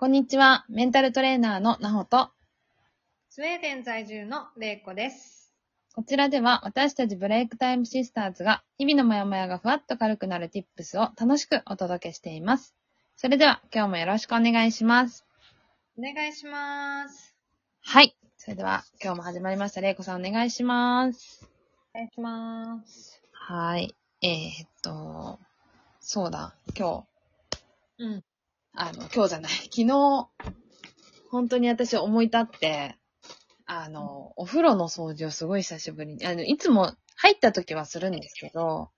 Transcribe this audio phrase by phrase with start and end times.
[0.00, 0.64] こんにちは。
[0.68, 2.30] メンタルトレーナーのなほと、
[3.30, 5.52] スウェーデン在住のれいこです。
[5.92, 12.76] こちらでは私たちブレイクタイムシスターズが日々のモヤモヤがふわっと軽くなる tips を楽しくお届けしています。
[13.16, 15.26] それでは今日もよろしくお願いします。
[15.98, 17.34] お願いします。
[17.80, 18.16] はい。
[18.36, 19.80] それでは今日も始まりました。
[19.80, 21.44] れいこさんお願いします。
[21.92, 23.20] お願いします。
[23.32, 23.96] はい。
[24.22, 25.40] えー、っと、
[25.98, 27.04] そうだ、今
[27.98, 28.27] 日、うん。
[28.80, 30.28] あの、今日じゃない、 昨日、
[31.30, 32.96] 本当に私思い立って、
[33.66, 38.92] あの、お風呂の掃除をすごい久しぶりに、あの、いつも入った時はするんですけど、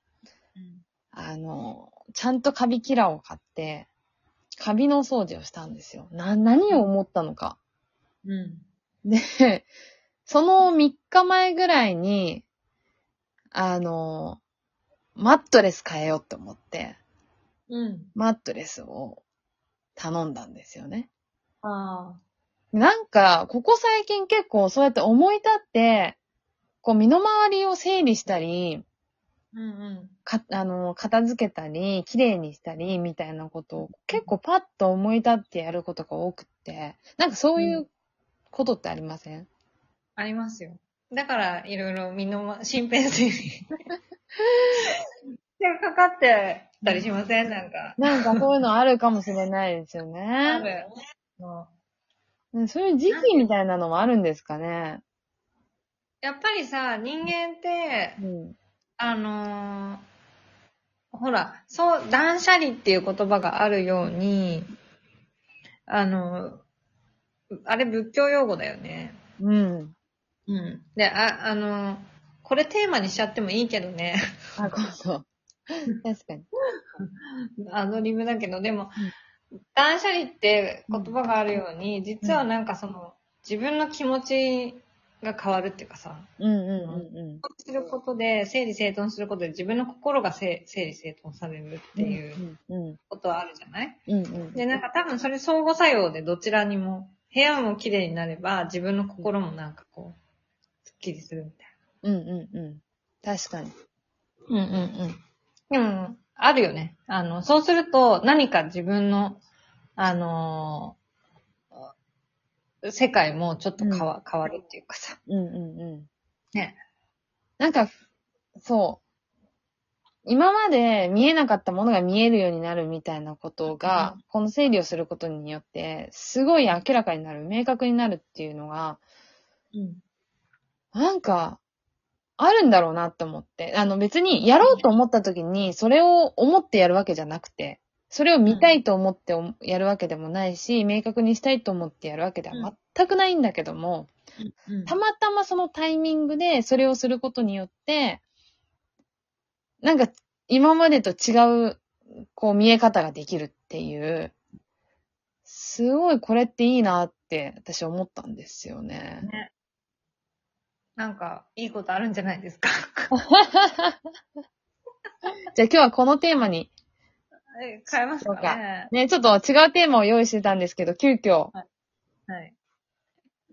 [0.55, 0.85] うん。
[1.13, 3.89] あの、ちゃんとカビキラーを買って、
[4.59, 6.09] カビの掃除をしたんですよ。
[6.13, 7.57] な、何を思ったのか。
[8.27, 8.63] うん。
[9.07, 9.65] で、
[10.27, 12.45] その3日前ぐらいに、
[13.51, 14.43] あの、
[15.15, 16.99] マットレス変えようって思って、
[17.71, 18.11] うん。
[18.15, 19.23] マットレスを
[20.01, 21.11] 頼んだんですよね。
[21.61, 22.19] あ
[22.73, 26.17] なんか、ここ最近結構そうやって思い立って、
[26.81, 28.83] こう身の回りを整理したり、
[29.55, 29.61] あ。
[29.61, 29.69] うんう
[30.05, 30.11] ん。
[30.25, 37.89] か、あの、片付けたり、綺麗にしたり、みたいなことを結構パッと思い立ってやることが多くって、なんかそういう
[38.51, 39.49] ことってありません、
[40.15, 40.79] ありますよ。
[41.13, 43.67] だから、いろいろ身のま、身辺整理。
[45.61, 47.51] 手かかってたりしません？
[47.51, 47.95] なんか。
[47.99, 50.87] なんかそういうのあるかもしれないですよあね。
[51.39, 51.45] る。
[51.45, 51.69] も
[52.53, 55.03] ねそういう時期みたいなのもあるんですかね。
[56.23, 58.55] うやっぱりさ、人間って、うん。
[58.97, 59.99] あのー
[61.13, 64.65] ほら、そう、断捨離っていう言葉があるように、
[65.87, 66.61] あの
[67.65, 69.13] あれ仏教用語だよね。
[69.41, 69.95] うん。
[70.47, 70.83] うん。
[70.95, 71.99] で、あ、あの
[72.43, 74.15] これテーマにしちゃってもいいけどね。
[74.57, 75.25] あ、今度。
[76.05, 76.45] 確かに。
[77.73, 78.91] アドリブだけど、でも、
[79.75, 83.15] 断捨離って言葉があるように、実はなんかその、
[83.49, 84.75] 自分の気持ち
[85.23, 92.87] が変わるっていうかさ、うんうんうんすることで、整理整頓することで自分の心がせ整理整頓されるっていううん。
[92.89, 93.99] うんことはあるじゃない？
[94.09, 94.53] うんうん。
[94.53, 101.69] で、なんか多分それ相互作用でどちらにも、部屋も綺麗になれば、自分の心もなんかこう、すっきりするみたい
[102.03, 102.83] うんうんうん。
[103.23, 103.69] 確かに。
[103.69, 103.75] な。
[104.49, 105.30] うんうんうん。
[105.71, 106.97] でも、あるよね。
[107.07, 109.41] あの、そうすると何か自分の、
[109.97, 111.01] あのー
[112.91, 115.19] 世界もちょっと変わ,、変わるっていうかさ。
[115.27, 116.07] うんうんうん。
[116.55, 116.77] ね。
[117.59, 117.91] なんか、
[118.61, 119.07] そう。
[120.25, 128.99] 今まで見えなかったものが見えるようになるみたいなことが、この整理をすることによって、すごい明らかになる、明確になるっていうのが、
[129.75, 129.97] うん。
[130.93, 131.59] なんか、
[132.43, 133.75] あるんだろうなって思って。
[133.77, 144.09] あの別にやろうと思った時に、それを思ってやるわけじゃなくて、それを見たいと思っておやるわけでもないし、明確にしたいと思ってやるわけでは全くないんだけども、
[144.69, 148.23] うんたまたまそのタイミングでそれをすることによって、
[149.83, 150.09] なんか
[150.49, 151.79] 今までと違う、
[152.35, 154.33] こう見え方ができるっていう、
[155.45, 159.21] すごいこれっていいなって私思ったんですよね。
[159.31, 159.53] ね。
[161.01, 162.69] なんか、いいことあるんじゃないですか？
[165.57, 166.71] じゃあ今日はこのテーマに、
[167.63, 168.87] え変えますかね。
[168.93, 171.63] ね、ちょっと違うテーマを用意してたんですけど、急遽、は
[172.43, 172.55] い。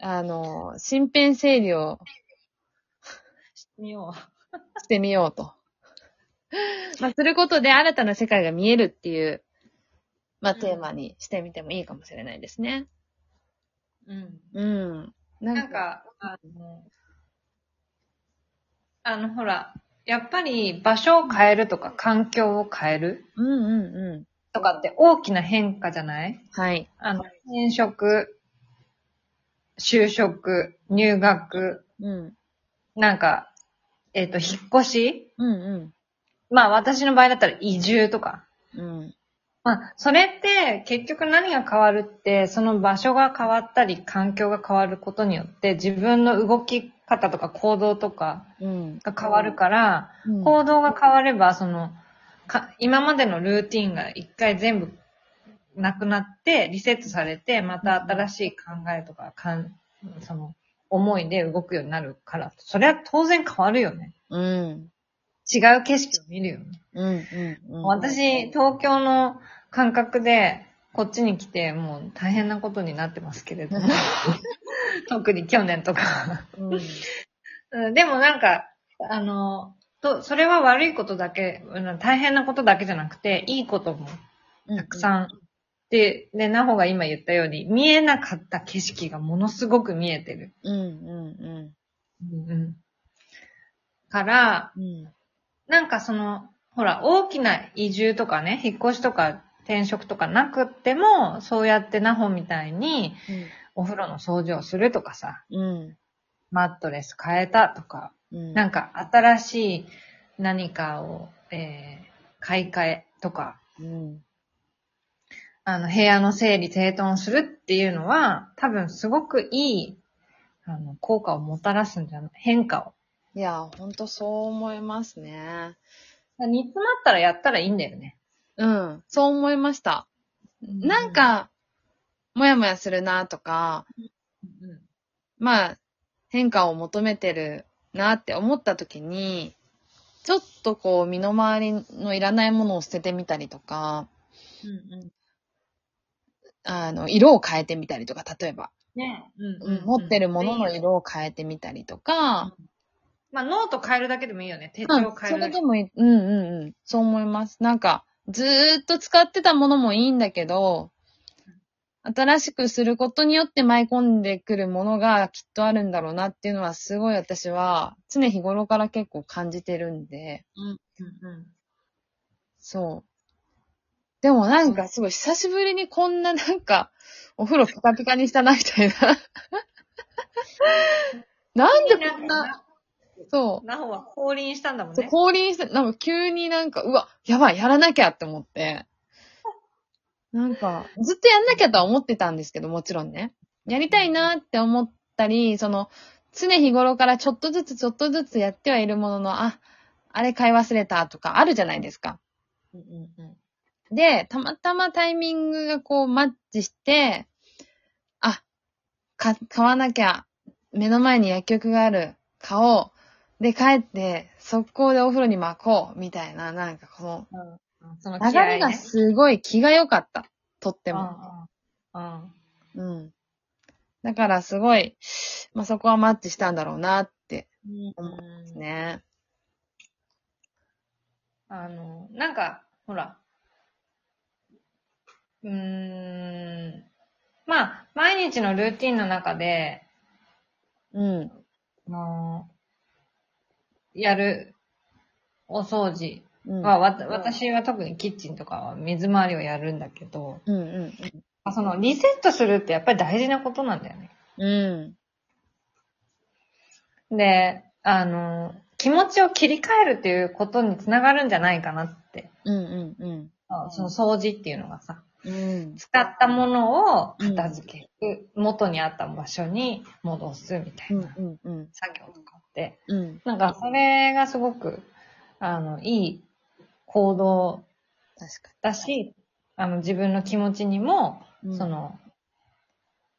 [0.01, 1.99] あの、身辺整理を
[3.77, 4.13] 見よ
[4.83, 5.53] してみようと。
[6.99, 9.41] まあ、することで新たな世界が見えるっていう、
[10.41, 12.89] まあ、うんテーマにしてみてもいいかもしれないですね。
[14.05, 14.13] う。
[14.13, 14.41] うん。
[14.51, 14.65] う
[15.03, 15.15] ん。
[15.39, 16.83] ななん、か、あの、
[19.09, 19.73] あの、ほら、
[20.05, 24.23] やっぱり場所を変えるとか環境を変えるうんうんうん。
[24.51, 26.41] とかって大きな変化じゃない？
[26.51, 26.89] はい。
[26.99, 28.37] あの、転職、
[29.79, 32.33] 就職、入学、うん。
[32.97, 33.49] なんか、
[34.13, 35.33] えっ、と、引っ越し？
[35.37, 35.53] うんう
[35.85, 35.93] ん。
[36.49, 38.43] まあ私の場合だったら移住とか。
[38.75, 39.13] うん。
[39.63, 48.99] まあ、それって結局何が変わるって、その場所が変わったり、環境が変わることによって、自分の動き方とか行動とかうん。
[48.99, 51.91] が変わるから、うん行動が変われば、その、
[52.47, 54.91] か今までのルーティンが一回全部
[55.75, 59.73] なくなって、リセットされて、また新しい考えとか、かん
[60.21, 60.53] その、
[60.89, 64.13] 思いで動くようになるから、それは当然変わるよね。
[64.29, 64.91] うん。
[65.51, 66.65] 違う景色を見るよね。
[66.93, 67.83] うんうんうん。
[67.83, 69.39] 私、東京の
[69.69, 70.66] 感覚で、
[70.97, 73.87] こっちに来て、もう大変なことになってますけれども。
[75.07, 76.01] 特に去年とか。
[76.57, 76.73] うん。
[76.73, 78.71] うんでもなんか、
[79.07, 84.07] あの、と、それは悪いことだけ、うん大変なことだけじゃなくて、いいことも
[84.75, 85.27] たくさん
[85.91, 90.51] で、で、なほが今言ったように、見えなかった景色がものすごく見えてる。
[90.63, 91.73] うん、うん、
[92.21, 92.75] うんうん。
[94.09, 94.83] から、うん。
[94.83, 95.13] うん。
[95.67, 103.13] なんかその、ほら、大きな移住とかね、引っ越しとか転職とかなくっても、そうやってなほみたいに、
[103.75, 105.97] お風呂の掃除をするとかさ、うん。
[106.51, 108.53] マットレス変えたとか、うん。
[108.53, 109.85] なんか新しい
[110.37, 112.07] 何かを、えー
[112.39, 114.21] 買い替えとか、うん。
[115.63, 119.97] あの、部屋の整理整頓するっていうのは、多分すごくいい、
[120.65, 122.93] あの、効果をもたらすんじゃない変化を。
[123.33, 125.75] いや、ほんとそう思いますね。
[126.39, 128.16] 煮詰まったらやったらいいんだよね。
[128.57, 129.03] うん。
[129.07, 130.07] そう思いました。
[130.61, 131.49] なん、か、
[132.33, 134.01] もやもやするなとか、う
[134.67, 134.79] ん
[135.39, 135.77] まあ、
[136.29, 139.53] 変化を求めてるなって思った時に、
[140.23, 144.07] ちょっとこう、身の回りのいらないものを捨ててみたりとか、
[144.63, 145.11] うんうん
[146.63, 152.53] あの、色を変えてみたりとか、例えば、ねうん持ってるものの色を変えてみたりとか、
[153.31, 154.71] まあ、ノート変えるだけでもいいよね。
[154.73, 155.61] 手うん帳変えるだけそれで。
[155.61, 155.91] もいい。
[155.95, 156.73] うんうんうん。
[156.83, 157.61] そう思います。
[157.61, 160.91] なんか、ずーっと使ってたものもいいんだけど、
[162.03, 170.77] 新しくすることによって舞い込んでくるものがきっとあるんだろうなっていうのはすごい私は常日頃から結構感じてるんで、うんうん
[171.27, 171.45] うん
[172.59, 173.09] そう。
[174.21, 176.91] でもなんかすごい久しぶりにこんななんか
[177.37, 178.95] お風呂ピカピカにしたなみたいな。
[181.55, 182.65] なんでこんな、
[183.29, 183.65] そう。
[183.65, 185.07] なほは降臨したんだもんね。
[185.09, 188.85] 降臨して、なんか急になんか、うわ、やばい、やらなきゃって思って。
[190.33, 193.33] なんか、ずっとやんなきゃとは思ってたんですけど、もちろんね。
[193.65, 195.89] やりたいなって思ったり、その、
[196.33, 199.59] 常日頃からちょっとずつちょっとずつやってはいるものの、あ、
[200.09, 202.19] あれ買い忘れたとかあるじゃないですか。
[202.73, 203.37] うんうんうん
[203.89, 207.25] で、たまたまタイミングがこうマッチして、
[208.19, 208.43] あ、
[209.15, 210.25] か、買わなきゃ、
[210.73, 212.96] 目の前に薬局がある、買おう。
[213.39, 217.59] で、帰って、速攻でお風呂に巻こう、みたいな、なんかこうん
[217.99, 220.25] そのの、流れがすごい気が良かった。
[220.59, 221.47] とってでも。
[221.93, 222.31] も。
[222.75, 223.13] うん。
[224.03, 224.97] だからすごい、
[225.53, 229.03] まあ、そこはマッチしたんだろうなってうん思いますね。
[231.49, 233.17] あの、なんか、ほら。
[235.43, 236.83] うーん。
[237.45, 239.83] まあ、毎日のルーティンの中で、
[240.93, 241.31] うん。
[241.87, 242.49] あの
[244.01, 244.55] やる
[245.47, 246.61] お掃除うん。
[246.61, 250.93] は、わた私は特にキッチンとかは水回りをやるんだけど、うんうん
[251.43, 254.11] あそのリセットするってやっぱり大事なことなんだよね。
[254.37, 254.95] うん。
[257.11, 257.17] うん。
[257.17, 262.29] で、あの、気持ちを切り替えるっていうことにつながるんじゃないかなって。
[262.43, 263.31] うんうんうん。
[263.47, 265.75] あその掃除っていうのがさ、うん。
[265.77, 271.69] 使ったものを片付ける、元にあった場所に戻すみたいうんなうんうん。
[271.71, 272.26] 作業とか
[272.87, 273.21] うん。
[273.25, 274.81] なんかそれがすごく、
[275.39, 276.23] あの、いい
[276.85, 277.63] 行動
[278.17, 279.13] 確かだし、
[279.55, 281.57] あの、自分の気持ちにも、に。
[281.57, 281.99] そ、の、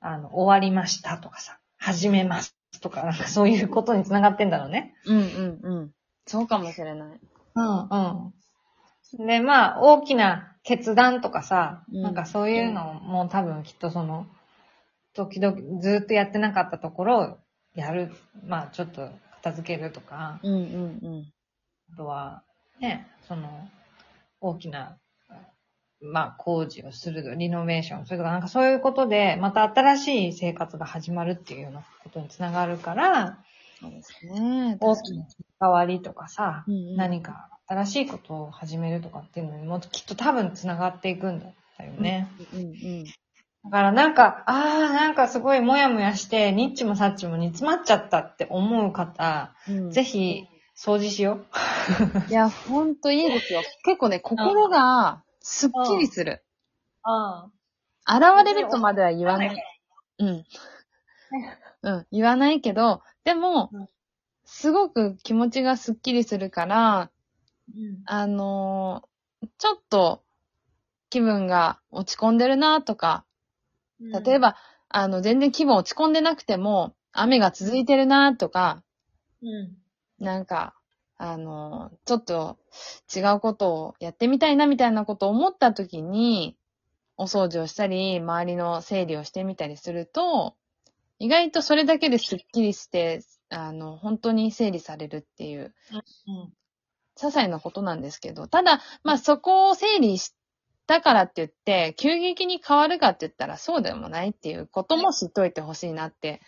[0.00, 4.94] あの、終わりましたとかさ、始めますとか、なんかそういうことにつながってんだろうね。
[5.06, 5.91] うんうんうん。
[6.26, 7.20] そうかもしれない。
[7.55, 9.26] うんうん。
[9.26, 14.26] で、まあ、大きな決断とかさ、うんなんかそういうのも多分きっとその、
[15.15, 17.39] 時々ずっとやってなかったところを
[17.74, 18.13] やる。
[18.44, 19.10] まあ、ちょっと
[19.43, 21.33] 片付けるとか、うんうんうん。
[21.93, 22.43] あとは、
[22.81, 23.69] ね、その、
[24.41, 24.99] 大きな、
[26.01, 33.39] まあ、工事をする、リノベーションするとか、なんかそういうことで、また新しい生活が始まるっていうようなことにつながるから、
[33.81, 34.77] そうですね。
[34.81, 35.27] 大きな
[35.61, 42.27] 変わりとかさ、うんうん何か新しいことを始めるとかっていうのにもきっと多分つながっていくんだよね。
[42.55, 43.05] うんうん。
[43.70, 50.46] だからなんか、ああ、なんかすごいもやもやして、ニッチもサッチも煮詰まっちゃったって思う方、うん、ぜひ
[50.77, 51.41] 掃除しよ
[52.29, 52.31] う。
[52.31, 53.63] いや、ほんといいですよ。
[53.84, 56.43] 結構ね、心がすっきりする。
[57.03, 57.48] あ
[58.06, 59.65] 現れるとまでは言わない。
[60.19, 60.44] うん。
[61.82, 63.89] うん、言わないけど、でもうん、
[64.44, 67.10] すごく気持ちがすっきりするから、
[67.75, 68.03] うん。
[68.06, 69.08] あのー
[69.58, 70.25] ちょっと
[71.10, 73.25] 気分が落ち込んでるなとか、
[74.24, 74.56] 例え、ば、
[74.88, 78.82] あの、全然気分落ち込んでなくても、雨が続いてるなとか、
[79.43, 79.76] うん。
[80.19, 80.74] なんか、
[81.17, 82.58] あの、ちょっと
[83.14, 86.56] 違うことをやってみたいなみたいなことを思った時に、
[87.17, 90.56] お掃除をしたり、周りの整理をしてみたりすると、
[91.19, 95.74] 意外とそれだけですっきりして、あの、本当に整理されるっていう、
[96.26, 96.52] うん。
[97.17, 100.34] 些細なことなんですけど、ただ、まあそこを整理し
[100.89, 106.41] だからって言って、急激に変わるかって言ったらそうでもないっていうことも知っといてほしいなって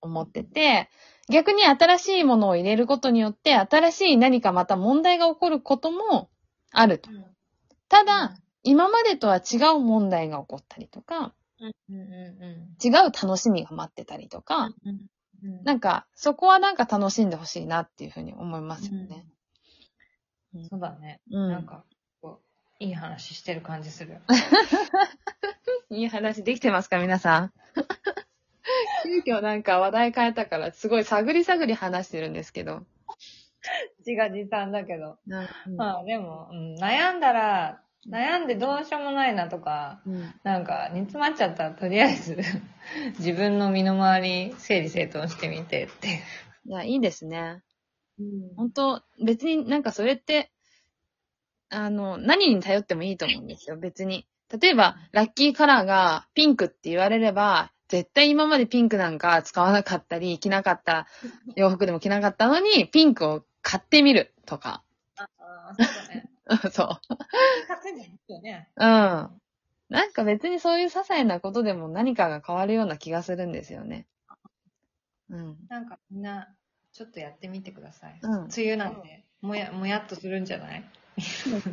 [0.00, 0.88] 思ってて、
[1.28, 6.30] 逆に新しいものを入れることによって、新しい何かまた問題が起こることも
[6.70, 7.10] あると。
[7.88, 14.70] ただ、今までとは違う問題が起こったりとか、違う楽しみが待ってたりとか。
[15.64, 19.26] なんか、そこはなんか楽しんでほしいなっていうふうに思いますよね。
[20.70, 21.20] そうだね。
[21.30, 21.48] うん。
[21.48, 21.84] なんか、
[22.80, 24.18] いい話してる感じする。
[25.90, 27.52] いい話できてますか、皆さん？
[29.24, 32.84] 急遽なんか話題変えたから、すごい探り探り話してるんですけど。
[34.06, 35.18] 自画自賛だけど。
[35.26, 42.38] うんまあでも、うん、悩んだら、悩んでどうしようもないなとか、うんなんか煮詰まっちゃったらとりあえず
[43.18, 46.20] 自分の身の回り整理整頓してみてって。
[46.64, 47.62] いや、いいですね。
[48.20, 50.50] うん本当別になんかそれって、
[51.70, 54.26] あの、何に頼ってもいいと思うんですよ、別に。
[54.60, 61.06] 例えば、ラッキーカラーがピンクって言われれば、絶対今までピンクなんか使わなかったり、着なかった
[61.56, 64.82] 洋服でも着なかったのに、ピンクを買ってみるとか。
[65.16, 65.28] あ
[65.70, 66.30] あ、そうだね。
[66.72, 66.88] そう。
[67.68, 68.70] 勝手にいいよね。
[68.76, 68.84] うん。
[69.90, 74.06] なんか別にそういう些細なことでも何かが変わるような気がするんですよね。
[75.30, 75.56] うん。
[75.68, 76.54] なんかみんな、
[76.92, 78.18] ちょっとやってみてください。
[78.22, 80.84] うん梅雨なんで、もや、もやっとするんじゃない？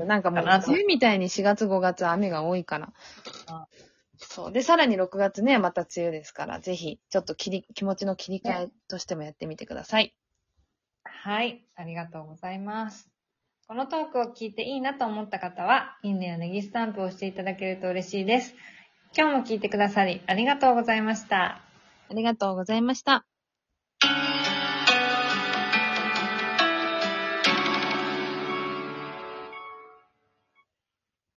[0.05, 2.93] なんかもう、梅雨みたいに4月5月雨が多いから
[3.47, 3.67] あ。
[4.17, 4.51] そう。
[4.51, 10.15] で、さらに6月ね、また梅雨ですから、ぜひ、ちょっと切り、気持ちの切り替えとしてもやってみてください。
[11.03, 13.09] はい、ありがとうございます。
[13.67, 18.53] このトークを聞いていいなと思った方は、いいねやネギスタンプを押していただけると嬉しいです。
[19.17, 21.61] 今日も聞いてくださりありがとうございました。
[22.09, 23.25] ありがとうございました。